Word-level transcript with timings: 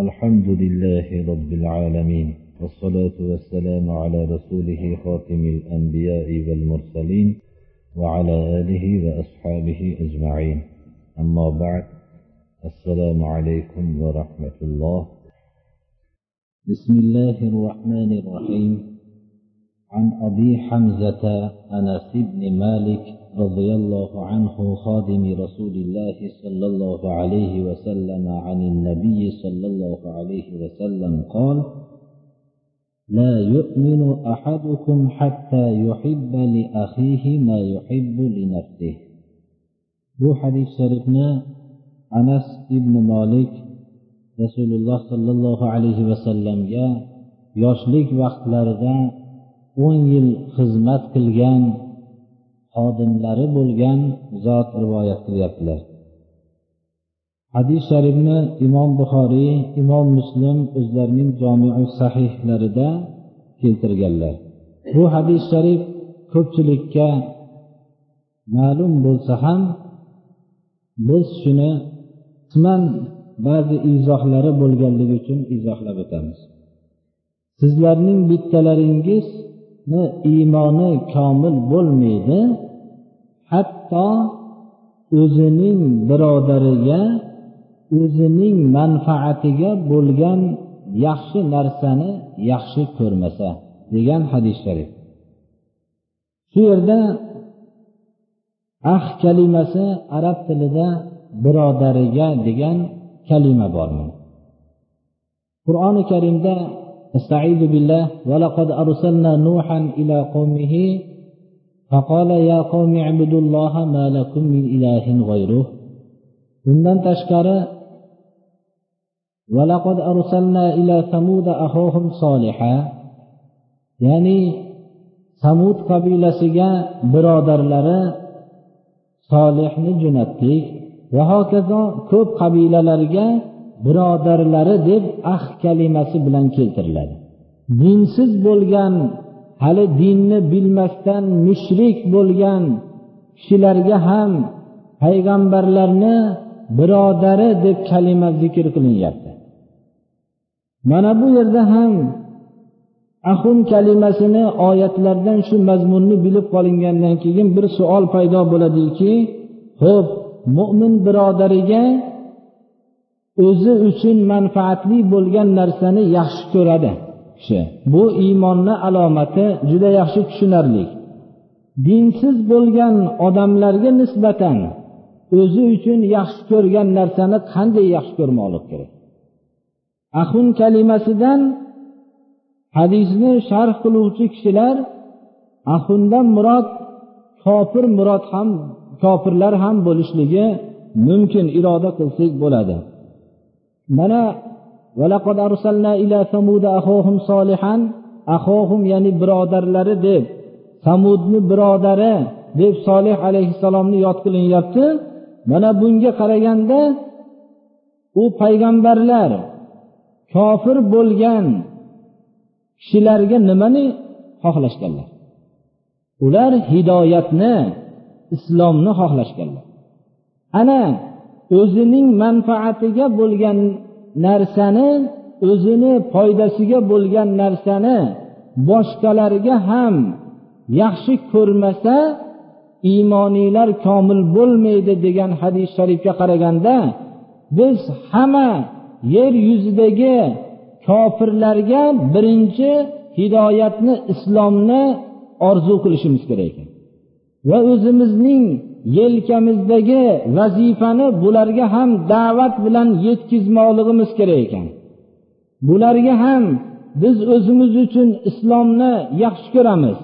الحمد 0.00 0.48
لله 0.48 1.32
رب 1.32 1.52
العالمين 1.52 2.34
والصلاة 2.60 3.12
والسلام 3.20 3.90
على 3.90 4.24
رسوله 4.24 4.96
خاتم 5.04 5.44
الأنبياء 5.44 6.48
والمرسلين 6.48 7.38
وعلى 7.96 8.60
آله 8.60 8.84
وأصحابه 9.04 9.96
أجمعين. 10.00 10.62
أما 11.18 11.50
بعد 11.50 11.84
السلام 12.64 13.24
عليكم 13.24 14.00
ورحمة 14.00 14.58
الله. 14.62 15.06
بسم 16.68 16.98
الله 16.98 17.48
الرحمن 17.48 18.18
الرحيم. 18.18 18.98
عن 19.90 20.12
أبي 20.22 20.58
حمزة 20.58 21.24
أنس 21.72 22.12
بن 22.14 22.58
مالك 22.58 23.21
رضي 23.38 23.74
الله 23.74 24.26
عنه 24.26 24.74
خادم 24.74 25.24
رسول 25.44 25.74
الله 25.74 26.16
صلى 26.42 26.66
الله 26.66 27.12
عليه 27.12 27.62
وسلم 27.62 28.28
عن 28.28 28.60
النبي 28.62 29.30
صلى 29.30 29.66
الله 29.66 29.98
عليه 30.04 30.48
وسلم 30.62 31.22
قال 31.30 31.62
لا 33.08 33.40
يؤمن 33.40 34.26
أحدكم 34.26 35.08
حتى 35.08 35.86
يحب 35.86 36.34
لأخيه 36.34 37.38
ما 37.38 37.58
يحب 37.60 38.20
لنفسه 38.20 38.94
bu 40.20 40.30
hadis 40.42 40.68
sharifni 40.78 41.28
anas 42.18 42.46
ibn 42.76 42.94
molik 43.12 43.52
rasululloh 44.42 45.00
sollallohu 45.10 45.64
alayhi 45.74 46.04
vasallamga 46.10 46.86
yoshlik 47.64 48.08
vaqtlarida 48.22 48.96
o'n 49.86 49.96
yil 50.12 50.28
xizmat 50.56 51.02
qilgan 51.14 51.62
xodimlari 52.74 53.46
bo'lgan 53.56 54.00
zot 54.44 54.68
rivoyat 54.82 55.20
qilyaptilar. 55.26 55.80
Hadis 57.56 57.82
sharifni 57.90 58.38
imom 58.66 58.90
buxoriy 59.00 59.52
imom 59.82 60.06
muslim 60.18 60.58
o'zlarining 60.78 61.30
jomiu 61.40 61.84
sahihlarida 61.98 62.88
keltirganlar. 63.60 64.34
Bu 64.94 65.02
hadis 65.14 65.42
sharif 65.52 65.80
ko'pchilikka 66.32 67.08
ma'lum 68.56 68.92
bo'lsa 69.06 69.34
ham 69.44 69.60
biz 71.08 71.26
shuni 71.42 71.72
qisman 72.50 72.82
ba'zi 73.46 73.76
izohlari 73.92 74.52
bo'lganligi 74.60 75.14
uchun 75.20 75.40
izohlab 75.56 75.96
o'tamiz. 76.04 76.38
Sizlarning 77.60 78.18
bittalaringiz 78.30 79.26
iymoni 80.34 80.90
komil 81.12 81.56
bo'lmaydi. 81.70 82.40
Hatto 83.52 84.08
o'zining 85.20 85.80
birodariga 86.08 87.00
o'zining 88.00 88.56
manfaatiga 88.76 89.70
bo'lgan 89.90 90.40
yaxshi 91.06 91.40
narsani 91.54 92.10
yaxshi 92.50 92.82
ko'rmasa 92.98 93.48
degan 93.94 94.22
hadis 94.32 94.56
sharif. 94.64 94.90
Shu 96.52 96.60
yerda 96.70 96.98
ah 98.94 99.04
kalimasi 99.22 99.84
arab 100.16 100.38
tilida 100.46 100.88
birodariga 101.44 102.28
degan 102.46 102.76
kalima 103.28 103.68
bor 103.76 103.90
qur'oni 105.66 106.02
karimda 106.12 106.54
استعيذ 107.15 107.61
بالله 107.71 108.03
ولقد 108.29 108.71
أرسلنا 108.71 109.31
نوحا 109.35 109.79
إلى 109.97 110.17
قومه 110.35 110.73
فقال 111.91 112.29
يا 112.31 112.59
قوم 112.61 112.91
اعبدوا 112.95 113.41
الله 113.41 113.73
ما 113.85 114.05
لكم 114.09 114.43
من 114.43 114.63
إله 114.75 115.05
غيره 115.31 115.65
bundan 116.67 116.99
tashqari 116.99 117.57
ولقد 119.47 119.97
أرسلنا 119.99 120.73
إلى 120.75 120.95
ثمود 121.11 121.47
أخوهم 121.47 122.05
صالحا 122.21 122.97
ya'ni 124.05 124.39
samud 125.41 125.77
qabilasiga 125.89 126.69
birodarlari 127.11 128.01
solihni 129.29 129.91
jo'natdik 130.01 130.63
va 131.15 131.23
hokazo 131.31 131.81
ko'p 132.11 132.29
qabilalarga 132.41 133.25
birodarlari 133.84 134.76
deb 134.90 135.04
ah 135.34 135.44
kalimasi 135.62 136.16
bilan 136.26 136.46
keltiriladi. 136.56 137.14
Dinsiz 137.80 138.32
bo'lgan 138.46 138.94
hali 139.64 139.84
dinni 140.00 140.38
bilmasdan 140.52 141.24
mushrik 141.46 141.98
bo'lgan 142.14 142.62
kishilarga 143.38 143.98
ham 144.08 144.32
payg'ambarlarni 145.02 146.16
birodari 146.78 147.50
deb 147.64 147.78
kalima 147.90 148.28
zikr 148.40 148.66
qilinyapti. 148.74 149.30
Mana 150.90 151.10
bu 151.20 151.26
yerda 151.36 151.62
ham 151.72 151.92
ahun 153.32 153.58
kalimasini 153.70 154.44
oyatlardan 154.68 155.38
shu 155.48 155.56
mazmunni 155.68 156.16
bilib 156.24 156.46
qolingandan 156.54 157.14
keyin 157.22 157.48
bir 157.56 157.64
savol 157.76 158.04
paydo 158.14 158.40
bo'ladiki 158.52 159.12
ho'p 159.82 160.08
mo'min 160.56 160.92
birodariga 161.06 161.84
o'zi 163.46 163.72
uchun 163.88 164.18
manfaatli 164.32 164.98
bo'lgan 165.12 165.48
narsani 165.60 166.02
yaxshi 166.18 166.44
ko'radi 166.54 166.92
kishi. 167.38 167.60
Bu 167.92 168.04
iymonni 168.24 168.74
alomati 168.86 169.46
juda 169.70 169.90
yaxshi 170.00 170.20
tushunarli. 170.28 170.84
Dinsiz 171.86 172.36
bo'lgan 172.50 172.94
odamlarga 173.26 173.90
nisbatan 174.00 174.58
o'zi 175.40 175.62
uchun 175.74 176.00
yaxshi 176.16 176.42
ko'rgan 176.50 176.88
narsani 176.98 177.38
qanday 177.52 177.86
yaxshi 177.96 178.14
ko'rmoqlik 178.18 178.64
kerak? 178.70 178.90
Ahun 180.22 180.46
kalimasidan 180.60 181.40
hadisni 182.78 183.32
sharh 183.48 183.76
qiluvchi 183.82 184.24
kishilar 184.34 184.76
ahundan 185.76 186.26
murod 186.36 186.66
kofir 187.44 187.84
murod 187.98 188.24
ham 188.32 188.48
kofirlar 189.02 189.54
ham 189.62 189.76
bo'lishligi 189.86 190.46
mumkin 191.06 191.46
iroda 191.58 191.90
qilsak 191.98 192.32
bo'ladi. 192.42 192.76
Mana 193.88 194.22
ولقد 194.96 195.36
arsalna 195.40 195.96
ila 195.96 196.24
samuda 196.32 196.78
أخوهم 196.78 197.16
solihan 197.30 197.80
أخوهم 198.28 198.80
ya'ni 198.86 199.10
birodarlari 199.20 199.96
deb 200.06 200.24
samudni 200.84 201.40
birodari 201.50 202.14
deb 202.60 202.74
solih 202.86 203.16
alayhissalomni 203.28 203.98
yod 204.06 204.18
qilinyapti. 204.24 204.84
Mana 205.50 205.70
bunga 205.80 206.10
qaraganda 206.20 206.80
u 208.22 208.24
payg'ambarlar 208.40 209.30
kofir 210.34 210.76
bo'lgan 210.94 211.46
kishilarga 212.80 213.38
nimani 213.50 213.84
xohlashganlar? 214.44 215.08
Ular 216.26 216.52
hidoyatni 216.72 217.54
islomni 218.36 218.92
xohlashganlar. 219.00 219.64
Ana 220.60 220.80
o'zining 221.58 222.08
manfaatiga 222.22 223.06
bo'lgan 223.18 223.58
narsani 224.26 224.90
o'zini 225.50 225.92
foydasiga 226.12 226.78
bo'lgan 226.90 227.28
narsani 227.42 227.98
boshqalarga 228.68 229.56
ham 229.68 229.94
yaxshi 230.80 231.14
ko'rmasa 231.32 231.96
iymoniylar 232.92 233.68
komil 233.86 234.20
bo'lmaydi 234.36 234.94
degan 235.06 235.30
hadis 235.40 235.68
sharifga 235.76 236.12
qaraganda 236.20 236.76
biz 237.58 237.78
hamma 238.10 238.50
yer 239.16 239.32
yuzidagi 239.48 240.18
kofirlarga 240.86 241.82
birinchi 242.14 242.70
hidoyatni 243.18 243.94
islomni 244.12 244.82
orzu 245.48 245.74
qilishimiz 245.84 246.22
kerak 246.30 246.46
ekan. 246.50 246.66
Va 247.50 247.58
o'zimizning 247.72 248.44
yelkamizdagi 248.98 250.04
vazifani 250.36 251.06
bularga 251.22 251.66
ham 251.74 251.90
da'vat 252.12 252.54
bilan 252.64 252.88
yetkazmoqligimiz 253.06 254.10
kerak 254.18 254.38
ekan. 254.46 254.66
Bularga 255.68 256.14
ham 256.24 256.44
biz 257.02 257.16
o'zimiz 257.34 257.72
uchun 257.84 258.08
islomni 258.30 258.92
yaxshi 259.24 259.48
ko'ramiz. 259.54 259.98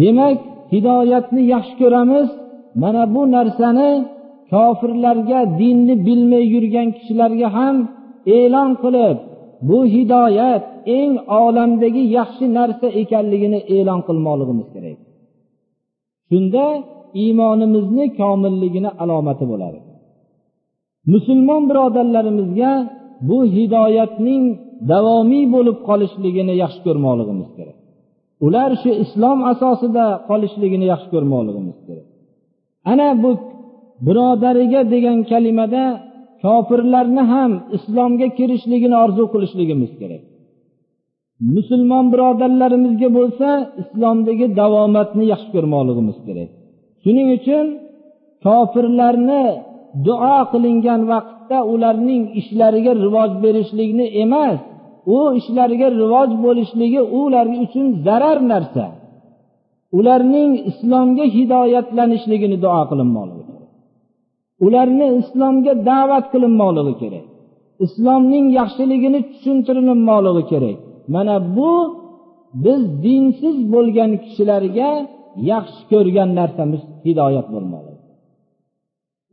Demak 0.00 0.38
hidoyatni 0.72 1.42
yaxshi 1.54 1.74
ko'ramiz. 1.82 2.28
Mana 2.82 3.02
bu 3.14 3.22
narsani 3.36 3.90
kofirlarga 4.52 5.40
dinni 5.60 5.94
bilmay 6.06 6.44
yurgan 6.54 6.88
kishilarga 6.96 7.48
ham 7.58 7.76
e'lon 8.38 8.70
qilib 8.82 9.16
bu 9.68 9.78
hidoyat 9.94 10.64
eng 10.98 11.12
olamdagi 11.42 12.02
yaxshi 12.18 12.44
narsa 12.58 12.86
ekanligini 13.02 13.60
e'lon 13.76 14.00
qilmoqligimiz 14.08 14.68
kerak. 14.74 14.98
Shunda 16.30 16.64
iymonimizni 17.22 18.04
komilligini 18.20 18.90
alomati 19.02 19.44
bo'ladi. 19.52 19.78
Musulmon 21.12 21.62
birodarlarimizga 21.70 22.72
bu 23.28 23.38
hidoyatning 23.56 24.44
davomiy 24.92 25.44
bo'lib 25.54 25.78
qolishligini 25.88 26.54
yaxshi 26.62 26.80
ko'rmoqligimiz 26.86 27.50
kerak. 27.58 27.76
Ular 28.46 28.70
shu 28.82 28.90
islom 29.04 29.38
asosida 29.52 30.04
qolishligini 30.28 30.86
yaxshi 30.92 31.08
ko'rmoqligimiz 31.14 31.78
kerak. 31.86 32.06
Ana 32.92 33.08
bu 33.22 33.30
birodariga 34.06 34.80
degan 34.94 35.18
kalimada 35.30 35.84
kofirlarni 36.44 37.22
ham 37.32 37.52
islomga 37.76 38.28
kirishligini 38.38 38.96
orzu 39.04 39.24
qilishligimiz 39.32 39.92
kerak. 40.00 40.22
Musulmon 41.54 42.04
birodarlarimizga 42.12 43.08
bo'lsa 43.18 43.48
islomdagi 43.82 44.46
davomatni 44.60 45.24
yaxshi 45.32 45.50
ko'rmoqligimiz 45.54 46.18
kerak. 46.26 46.50
Shuning 47.02 47.28
uchun 47.38 47.66
kofirlarni 48.46 49.44
duo 50.06 50.38
qilingan 50.52 51.00
vaqtda 51.12 51.58
ularning 51.72 52.22
ishlariga 52.40 52.92
rivoj 53.04 53.30
berishlikni 53.44 54.06
emas 54.24 54.58
u 55.14 55.18
ishlariga 55.40 55.88
rivoj 56.02 56.30
bo'lishligi 56.44 57.00
ular 57.20 57.46
uchun 57.64 57.86
zarar 58.06 58.38
narsa. 58.52 58.86
Ularning 59.98 60.52
islomga 60.70 61.24
hidoyatlanishligini 61.36 62.56
duo 62.64 62.82
qilinmoqligi 62.90 63.42
kerak. 63.48 63.70
Ularni 64.66 65.06
islomga 65.20 65.72
da'vat 65.88 66.24
qilinmoqligi 66.32 66.94
kerak. 67.02 67.26
Islomning 67.86 68.46
yaxshiligini 68.58 69.20
tushuntirilmoqligi 69.30 70.44
kerak. 70.52 70.78
Mana 71.14 71.34
bu 71.56 71.72
biz 72.64 72.82
dinsiz 73.04 73.56
bo'lgan 73.74 74.10
kishilarga 74.24 74.90
yaxshi 75.52 75.82
ko'rgan 75.92 76.30
narsamiz 76.40 76.82
hidoyat 77.06 77.46
bo'lmoqligi 77.54 78.00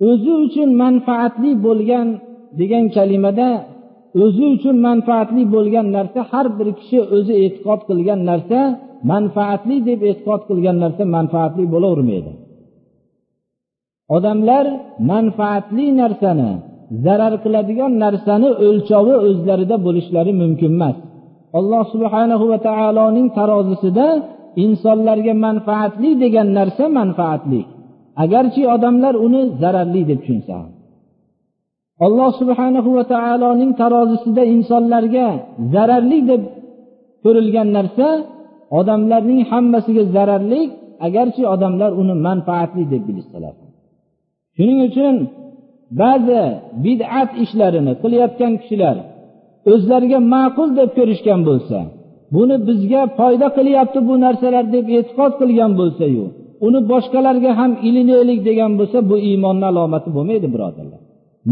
o'zi 0.10 0.34
uchun 0.46 0.70
manfaatli 0.84 1.52
bo'lgan 1.66 2.08
degan 2.60 2.86
kalimada 2.96 3.50
o'zi 4.24 4.46
uchun 4.56 4.76
manfaatli 4.88 5.44
bo'lgan 5.56 5.88
narsa 5.98 6.20
har 6.32 6.48
bir 6.58 6.68
kishi 6.80 7.00
o'zi 7.16 7.34
e'tiqod 7.44 7.82
qilgan 7.90 8.20
narsa 8.30 8.60
manfaatli 9.12 9.78
deb 9.90 10.00
e'tiqod 10.10 10.42
qilgan 10.50 10.78
narsa 10.84 11.04
manfaatli 11.18 11.64
bo'lavermaydi. 11.74 12.32
Odamlar 14.16 14.66
manfaatli 15.12 15.86
narsani 16.02 16.52
zarar 17.06 17.34
qiladigan 17.44 17.92
narsani 18.04 18.50
o'lchovi 18.68 19.16
o'zlarida 19.28 19.76
bo'lishlari 19.86 20.32
mumkin 20.42 20.72
emas. 20.78 20.98
Alloh 21.60 21.84
subhanahu 21.94 22.46
va 22.52 22.58
taoloning 22.70 23.28
tarozisida 23.40 24.08
insonlarga 24.66 25.34
manfaatli 25.46 26.10
degan 26.24 26.48
narsa 26.58 26.86
manfaatli. 27.00 27.62
Agarchi 28.24 28.64
odamlar 28.76 29.14
uni 29.26 29.42
zararli 29.62 30.02
deb 30.10 30.20
tushunsa. 30.24 30.54
Ham 30.62 30.72
alloh 32.06 32.30
subhanahu 32.40 32.90
va 32.98 33.04
taoloning 33.14 33.72
tarozisida 33.82 34.44
insonlarga 34.56 35.28
zararli 35.74 36.20
deb 36.30 36.42
ko'rilgan 37.24 37.68
narsa 37.78 38.08
odamlarning 38.80 39.42
hammasiga 39.52 40.04
zararli 40.16 40.62
agarchi 41.08 41.44
odamlar 41.54 41.92
uni 42.02 42.16
manfaatli 42.28 42.84
deb 42.94 43.04
bilishsalar. 43.08 43.56
Shuning 44.56 44.80
uchun 44.90 45.16
ba'zi 46.02 46.44
bid'at 46.86 47.30
ishlarini 47.44 47.94
qilayotgan 48.02 48.54
kishilar 48.62 48.98
o'zlariga 49.72 50.20
ma'qul 50.34 50.70
deb 50.80 50.90
ko'rishgan 50.98 51.42
bo'lsa 51.50 51.80
buni 52.36 52.56
bizga 52.68 53.02
foyda 53.20 53.48
qilyapti 53.58 54.00
bu 54.08 54.14
narsalar 54.26 54.66
deb 54.76 54.86
e'tiqod 54.98 55.34
qilgan 55.40 55.72
bo'lsayu 55.82 56.26
uni 56.66 56.80
boshqalarga 56.92 57.52
ham 57.60 57.72
ilinaylik 57.88 58.40
degan 58.50 58.72
bo'lsa 58.80 58.98
bu 59.10 59.16
iymonni 59.30 59.66
alomati 59.72 60.10
bo'lmaydi 60.16 60.48
birodarlar. 60.54 61.02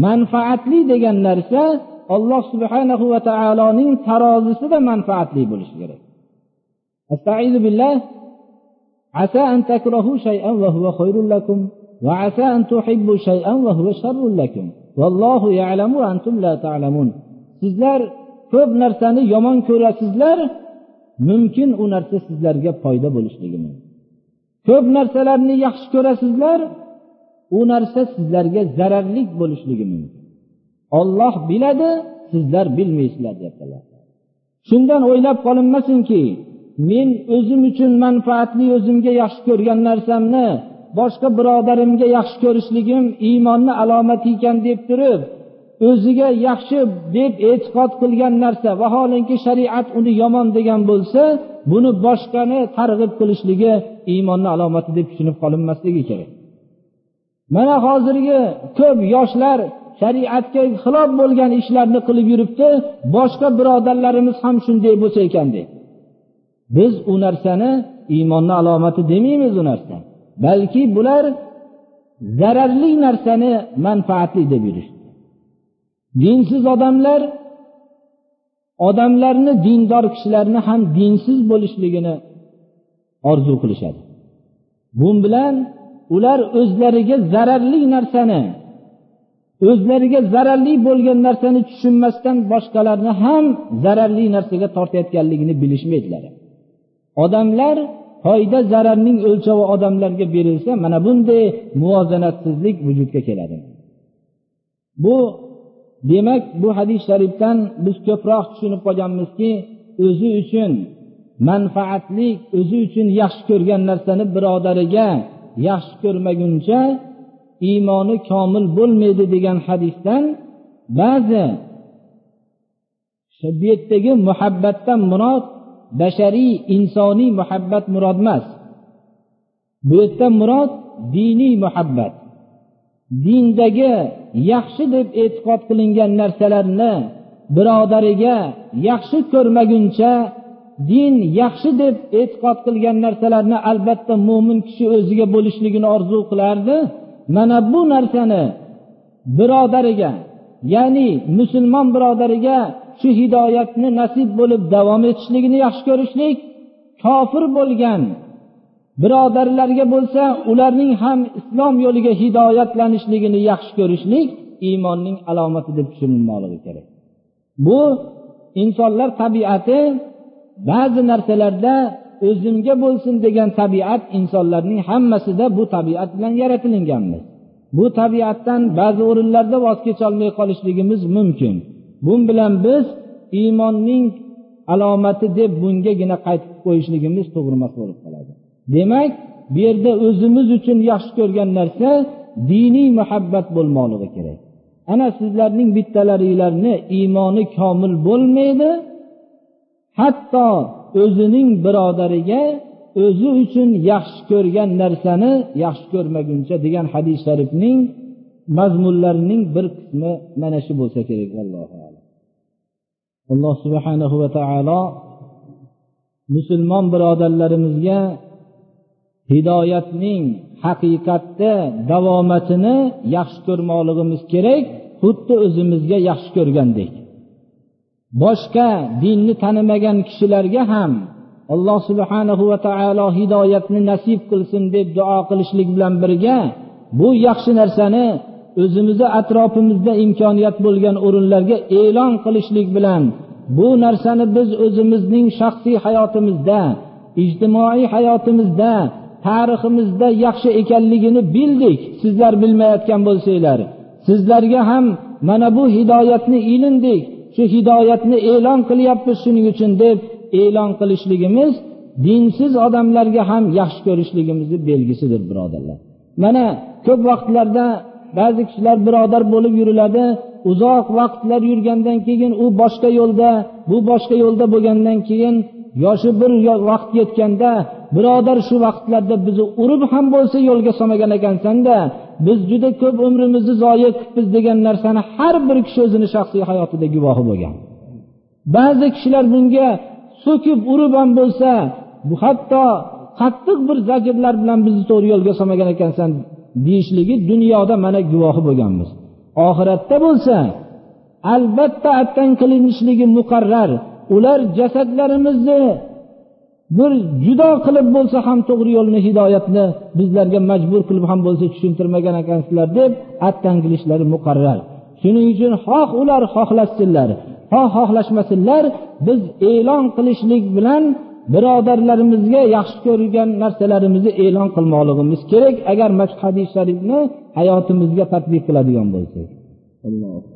Manfaatli 0.04 0.80
degan 0.92 1.16
narsa 1.28 1.62
alloh 2.16 2.42
subhanahu 2.52 3.04
va 3.12 3.20
taoloning 3.30 3.90
tarozisida 4.08 4.78
manfaatli 4.90 5.42
bo'lishi 5.50 5.74
kerak. 5.80 6.00
Astaizu 7.14 7.58
billah. 7.66 7.94
Asa 9.22 9.42
shay'an 10.26 10.54
lakum 11.32 11.58
va 12.06 12.14
asa 12.26 12.46
shay'an 13.28 13.58
lakum. 14.40 14.66
Ya'lamu 15.60 15.98
antum 16.12 16.34
la 16.44 16.52
ta'lamun. 16.66 17.08
Sizlar 17.60 18.00
ko'p 18.52 18.70
narsani 18.82 19.22
yomon 19.34 19.58
ko'rasizlar 19.68 20.38
mumkin 21.28 21.70
u 21.82 21.84
narsa 21.94 22.16
sizlarga 22.28 22.72
foyda 22.82 23.08
bo'lishligi 23.16 23.58
mumkin. 23.64 23.86
Ko'p 24.68 24.84
narsalarni 24.96 25.54
yaxshi 25.66 25.86
ko'rasizlar 25.94 26.60
u 27.58 27.60
narsa 27.72 28.00
sizlarga 28.14 28.62
zararli 28.78 29.22
bo'lishligi 29.40 29.86
mumkin. 29.92 30.22
Olloh 31.00 31.34
biladi 31.50 31.90
sizlar 32.30 32.66
bilmaysizlar 32.78 33.34
deyaptilar. 33.40 33.82
Shundan 34.68 35.02
o'ylab 35.10 35.38
qolinmasinki 35.46 36.22
men 36.90 37.08
o'zim 37.36 37.60
uchun 37.70 37.92
manfaatli 38.04 38.66
o'zimga 38.76 39.12
yaxshi 39.22 39.40
ko'rgan 39.48 39.78
narsamni 39.88 40.48
boshqa 40.98 41.28
birodarimga 41.38 42.06
yaxshi 42.16 42.36
ko'rishligim 42.44 43.04
iymonni 43.28 43.72
alomati 43.82 44.30
ekan 44.36 44.56
deb 44.66 44.80
turib 44.88 45.20
o'ziga 45.88 46.28
yaxshi 46.46 46.78
deb 47.16 47.32
e'tiqod 47.50 47.90
qilgan 48.00 48.34
narsa. 48.44 48.70
Vaholanki 48.82 49.36
shariat 49.46 49.86
uni 49.98 50.12
yomon 50.22 50.46
degan 50.56 50.80
bo'lsa 50.90 51.22
buni 51.70 51.90
boshqani 52.06 52.60
targ'ib 52.78 53.12
qilishligi 53.20 53.72
iymonni 54.12 54.48
alomati 54.54 54.90
deb 54.98 55.06
tushunib 55.10 55.36
qolinmasligi 55.42 56.02
kerak. 56.10 56.30
Mana 57.54 57.76
hozirgi 57.86 58.40
ko'p 58.78 58.98
yoshlar 59.14 59.58
shariatga 60.00 60.62
xilof 60.82 61.10
bo'lgan 61.20 61.50
ishlarni 61.60 62.00
qilib 62.08 62.26
yuribdi 62.32 62.68
boshqa 63.16 63.48
birodarlarimiz 63.58 64.36
ham 64.44 64.56
shunday 64.66 64.94
bo'lsa 65.02 65.20
ekan 65.28 65.48
deb. 65.56 65.66
Biz 66.76 66.92
u 67.12 67.14
narsani 67.24 67.70
iymonni 68.16 68.54
alomati 68.60 69.00
demaymiz 69.12 69.54
u 69.60 69.62
narsa 69.70 69.96
balki 70.44 70.82
bular 70.96 71.24
zararli 72.40 72.90
narsani 73.04 73.50
manfaatli 73.86 74.44
deb 74.52 74.62
yurishdi. 74.68 74.95
Dinsiz 76.22 76.62
odamlar 76.74 77.20
odamlarni 78.88 79.52
dindor 79.66 80.04
kishilarni 80.14 80.60
ham 80.68 80.80
dinsiz 80.98 81.38
bo'lishligini 81.50 82.14
orzu 83.30 83.54
qilishadi. 83.62 84.00
Bu 85.00 85.08
bilan 85.24 85.54
ular 86.16 86.40
o'zlariga 86.60 87.16
zararli 87.32 87.80
narsani 87.94 88.42
o'zlariga 89.68 90.20
zararli 90.34 90.74
bo'lgan 90.86 91.18
narsani 91.26 91.60
tushunmasdan 91.70 92.36
boshqalarni 92.52 93.12
ham 93.22 93.44
zararli 93.84 94.24
narsaga 94.36 94.68
tortayotganligini 94.76 95.54
bilishmaydilar. 95.62 96.22
Odamlar 97.24 97.76
foyda 98.24 98.58
zararning 98.72 99.18
o'lchovi 99.28 99.64
odamlarga 99.74 100.26
berilsa 100.36 100.70
mana 100.84 100.98
bunday 101.06 101.42
muvozanatsizlik 101.80 102.76
vujudga 102.86 103.20
keladi. 103.28 103.56
Bu 105.04 105.16
demak 106.10 106.42
bu 106.60 106.68
hadis 106.78 107.00
sharifdan 107.08 107.56
biz 107.84 107.96
ko'proq 108.06 108.44
tushunib 108.50 108.80
qolganmizki 108.86 109.50
o'zi 110.06 110.28
uchun 110.42 110.72
manfaatli 111.48 112.28
o'zi 112.58 112.76
uchun 112.86 113.06
yaxshi 113.20 113.42
ko'rgan 113.50 113.82
narsani 113.90 114.24
birodariga 114.34 115.08
yaxshi 115.68 115.94
ko'rmaguncha 116.02 116.80
iymoni 117.70 118.16
komil 118.30 118.64
bo'lmaydi 118.76 119.24
degan 119.34 119.58
hadisdan 119.66 120.24
ba'zi 121.00 121.46
bu 123.58 123.64
yerdagi 123.70 124.12
muhabbatdan 124.28 125.00
murod 125.10 125.44
bashariy 126.00 126.52
insoniy 126.76 127.30
muhabbat 127.40 127.84
murod 127.94 128.18
emas. 128.22 128.44
Bu 129.88 129.94
yerda 130.02 130.26
murod 130.40 130.70
diniy 131.14 131.54
muhabbat. 131.64 132.14
Dindagi 133.24 133.94
yaxshi 134.52 134.84
deb 134.94 135.06
e'tiqod 135.22 135.60
qilingan 135.68 136.12
narsalarni 136.20 136.94
birodariga 137.56 138.36
yaxshi 138.88 139.18
ko'rmaguncha 139.32 140.12
din 140.90 141.14
yaxshi 141.40 141.70
deb 141.82 141.94
e'tiqod 142.20 142.58
qilgan 142.66 142.96
narsalarni 143.04 143.58
albatta 143.70 144.14
mo'min 144.28 144.58
kishi 144.66 144.84
o'ziga 144.96 145.26
bo'lishligini 145.34 145.88
orzu 145.96 146.18
qilardi. 146.30 146.76
Mana 147.36 147.58
bu 147.72 147.80
narsani 147.94 148.42
birodariga 149.38 150.12
ya'ni 150.74 151.08
musulmon 151.38 151.86
birodariga 151.94 152.58
shu 153.00 153.08
hidoyatni 153.20 153.88
nasib 154.00 154.28
bo'lib 154.38 154.62
davom 154.74 155.02
etishligini 155.10 155.58
yaxshi 155.64 155.82
ko'rishlik 155.88 156.36
kofir 157.04 157.44
bo'lgan 157.56 158.02
birodarlarga 159.02 159.84
bo'lsa 159.94 160.22
ularning 160.50 160.92
ham 161.02 161.20
islom 161.38 161.74
yo'liga 161.84 162.12
hidoyatlanishligini 162.22 163.40
yaxshi 163.50 163.72
ko'rishlik 163.78 164.28
iymonning 164.68 165.16
alomati 165.30 165.70
deb 165.78 165.86
tushunilmoqligi 165.92 166.58
kerak. 166.66 166.86
Bu 167.66 167.80
insonlar 168.62 169.08
tabiati 169.22 169.78
ba'zi 170.70 171.00
narsalarda 171.10 171.74
o'zimga 172.28 172.74
bo'lsin 172.84 173.14
degan 173.26 173.48
tabiat 173.60 174.02
insonlarning 174.18 174.80
hammasida 174.88 175.44
bu 175.58 175.64
tabiat 175.76 176.10
bilan 176.16 176.32
yaratilinganmiz. 176.42 177.22
Bu 177.76 177.84
tabiatdan 178.00 178.62
ba'zi 178.80 179.02
o'rinlarda 179.10 179.56
voz 179.66 179.78
kecholmay 179.86 180.30
qolishligimiz 180.38 181.00
mumkin. 181.16 181.56
Bu 182.06 182.14
bilan 182.28 182.52
biz 182.66 182.84
iymonning 183.40 184.04
alomati 184.72 185.26
deb 185.38 185.52
bungagina 185.62 186.16
qaytib 186.26 186.54
qo'yishligimiz 186.64 187.26
to'g'ri 187.34 187.54
emas 187.58 187.72
bo'lib 187.80 187.98
qoladi. 188.04 188.32
Demak 188.74 189.12
bu 189.52 189.58
yerda 189.66 189.92
o'zimiz 190.06 190.48
uchun 190.58 190.78
yaxshi 190.90 191.12
ko'rgan 191.18 191.50
narsa 191.58 191.90
diniy 192.50 192.88
muhabbat 192.98 193.46
bo'lmoqligi 193.56 194.08
kerak. 194.16 194.38
Ana 194.92 195.08
sizlarning 195.18 195.70
bittalaringlarni 195.76 196.74
iymoni 196.98 197.44
komil 197.58 197.92
bo'lmaydi 198.06 198.70
hatto 200.00 200.48
o'zining 201.02 201.48
birodariga 201.64 202.42
o'zi 203.04 203.28
uchun 203.42 203.68
yaxshi 203.92 204.20
ko'rgan 204.30 204.70
narsani 204.82 205.32
yaxshi 205.64 205.86
ko'rmaguncha 205.94 206.56
degan 206.64 206.86
hadis 206.94 207.18
sharifning 207.26 207.78
mazmunlarining 208.58 209.42
bir 209.54 209.66
qismi 209.76 210.12
mana 210.42 210.58
shu 210.66 210.72
bo'lsa 210.80 211.00
kerak 211.08 211.30
allohu 211.42 211.76
alam. 211.86 212.04
Alloh 213.32 213.54
subhanahu 213.64 214.16
va 214.22 214.28
taolo 214.38 214.80
musulmon 216.34 216.84
birodarlarimizga 216.92 217.98
hidoyatning 219.32 220.24
haqiqatda 220.64 221.54
davomatini 221.90 222.76
yaxshi 223.16 223.40
ko'rmoqligimiz 223.48 224.22
kerak 224.32 224.64
xuddi 225.00 225.34
o'zimizga 225.44 225.98
yaxshi 226.08 226.30
ko'rgandek. 226.36 226.92
Boshqa 228.22 228.68
dinni 229.02 229.34
tanimagan 229.42 229.98
kishilarga 230.08 230.62
ham 230.72 230.92
alloh 231.54 231.78
subhanahu 231.88 232.44
va 232.50 232.58
taolo 232.66 233.06
hidoyatni 233.18 233.80
nasib 233.90 234.20
qilsin 234.30 234.62
deb 234.74 234.88
duo 234.98 235.18
qilishlik 235.28 235.68
bilan 235.74 235.94
birga 236.02 236.38
bu 236.98 237.08
yaxshi 237.26 237.52
narsani 237.60 238.06
o'zimizni 238.62 239.08
atrofimizda 239.20 239.92
imkoniyat 240.04 240.56
bo'lgan 240.66 240.96
o'rinlarga 241.06 241.56
e'lon 241.80 242.12
qilishlik 242.24 242.68
bilan 242.76 243.02
bu 243.56 243.68
narsani 243.84 244.24
biz 244.36 244.48
o'zimizning 244.64 245.26
shaxsiy 245.40 245.76
hayotimizda 245.84 246.60
ijtimoiy 247.24 247.84
hayotimizda 247.94 248.72
tariximizda 249.26 250.08
yaxshi 250.24 250.48
ekanligini 250.60 251.22
bildik. 251.36 251.78
Sizlar 252.02 252.32
bilmayotgan 252.42 253.00
bo'lsanglar. 253.08 253.58
Sizlarga 254.06 254.60
ham 254.70 254.84
mana 255.28 255.48
bu 255.56 255.64
hidoyatni 255.76 256.38
ilindik. 256.54 257.02
Shu 257.34 257.42
hidoyatni 257.54 258.18
e'lon 258.32 258.60
qilyapmiz 258.68 259.16
shuning 259.24 259.46
uchun 259.52 259.72
deb 259.84 259.98
e'lon 260.42 260.70
qilishligimiz 260.80 261.52
dinsiz 262.06 262.52
odamlarga 262.66 263.22
ham 263.30 263.44
yaxshi 263.60 263.80
ko'rishligimizni 263.86 264.58
belgisidir 264.68 265.20
birodarlar. 265.30 265.78
Mana 266.22 266.44
ko'p 266.86 267.00
vaqtlarda 267.10 267.66
ba'zi 268.18 268.42
kishilar 268.48 268.76
birodar 268.86 269.22
bo'lib 269.32 269.54
yuriladi. 269.60 270.04
Uzoq 270.50 270.86
vaqtlar 270.98 271.40
yurgandan 271.50 271.98
keyin 272.06 272.32
u 272.44 272.46
boshqa 272.60 272.88
yo'lda 273.00 273.30
bu 273.70 273.78
boshqa 273.90 274.16
yo'lda 274.24 274.44
bo'lgandan 274.52 274.98
keyin 275.08 275.36
yoshi 275.84 276.10
bir 276.20 276.30
vaqt 276.70 276.90
yetganda 277.00 277.50
birodar 277.94 278.38
shu 278.48 278.56
vaqtlarda 278.66 279.16
bizni 279.26 279.44
urib 279.62 279.82
ham 279.92 280.06
bo'lsa 280.14 280.38
yo'lga 280.48 280.72
solmagan 280.78 281.10
ekansanda 281.18 281.76
biz 282.26 282.38
juda 282.50 282.70
ko'p 282.80 282.96
umrimizni 283.08 283.54
zoya 283.64 283.90
qilibmiz 283.98 284.26
degan 284.36 284.58
narsani 284.68 285.00
har 285.16 285.36
bir 285.48 285.58
kishi 285.66 285.80
o'zini 285.86 286.08
shaxsiy 286.14 286.42
hayotida 286.50 286.86
guvohi 286.94 287.22
bo'lgan. 287.28 287.54
Ba'zi 288.56 288.86
kishilar 288.94 289.24
bunga 289.34 289.68
so'kib 290.24 290.58
urib 290.72 290.92
ham 291.00 291.10
bo'lsa 291.18 291.50
bu 292.08 292.14
hatto 292.24 292.64
qattiq 293.20 293.58
bir 293.68 293.78
zajrlar 293.88 294.34
bilan 294.42 294.58
bizni 294.66 294.84
to'g'ri 294.90 295.06
yo'lga 295.12 295.32
solmagan 295.38 295.68
ekansan 295.74 296.10
deyishligi 296.66 297.14
dunyoda 297.30 297.74
mana 297.84 298.00
guvohi 298.12 298.42
bo'lganmiz. 298.48 298.88
Oxiratda 299.48 299.96
bo'lsa 300.06 300.36
albatta 301.34 301.90
attan 302.02 302.30
qilinishligi 302.40 303.06
muqarrar. 303.18 303.70
Ular 304.16 304.40
jasadlarimizni 304.58 305.62
bir 306.78 306.92
judo 307.26 307.50
qilib 307.66 307.86
bo'lsa 307.96 308.18
ham 308.26 308.38
to'g'ri 308.48 308.70
yo'lni 308.78 309.00
hidoyatni 309.06 309.64
bizlarga 309.98 310.40
majbur 310.50 310.80
qilib 310.88 311.04
ham 311.10 311.20
bo'lsa 311.26 311.44
tushuntirmagan 311.52 312.14
ekansizlar 312.22 312.68
deb 312.78 312.90
attangilishlari 313.28 314.04
muqarrar. 314.14 314.58
Shuning 315.00 315.26
uchun 315.34 315.52
xoh 315.66 315.88
ular 316.02 316.22
xohlashsinlar 316.34 317.08
xoh 317.52 317.66
xohlashmasinlar 317.76 318.64
biz 319.06 319.20
e'lon 319.50 319.84
qilishlik 319.96 320.44
bilan 320.56 320.82
birodarlarimizga 321.34 322.42
yaxshi 322.56 322.78
ko'rgan 322.86 323.28
narsalarimizni 323.42 324.12
e'lon 324.24 324.48
qilmoqligimiz 324.56 325.20
kerak 325.32 325.56
agar 325.72 325.90
mashhadi 326.00 326.42
sharifni 326.54 326.98
hayotimizga 327.38 328.04
tadbiq 328.12 328.42
qiladigan 328.48 328.88
bo'lsak. 328.94 329.28
Alloh 329.88 330.35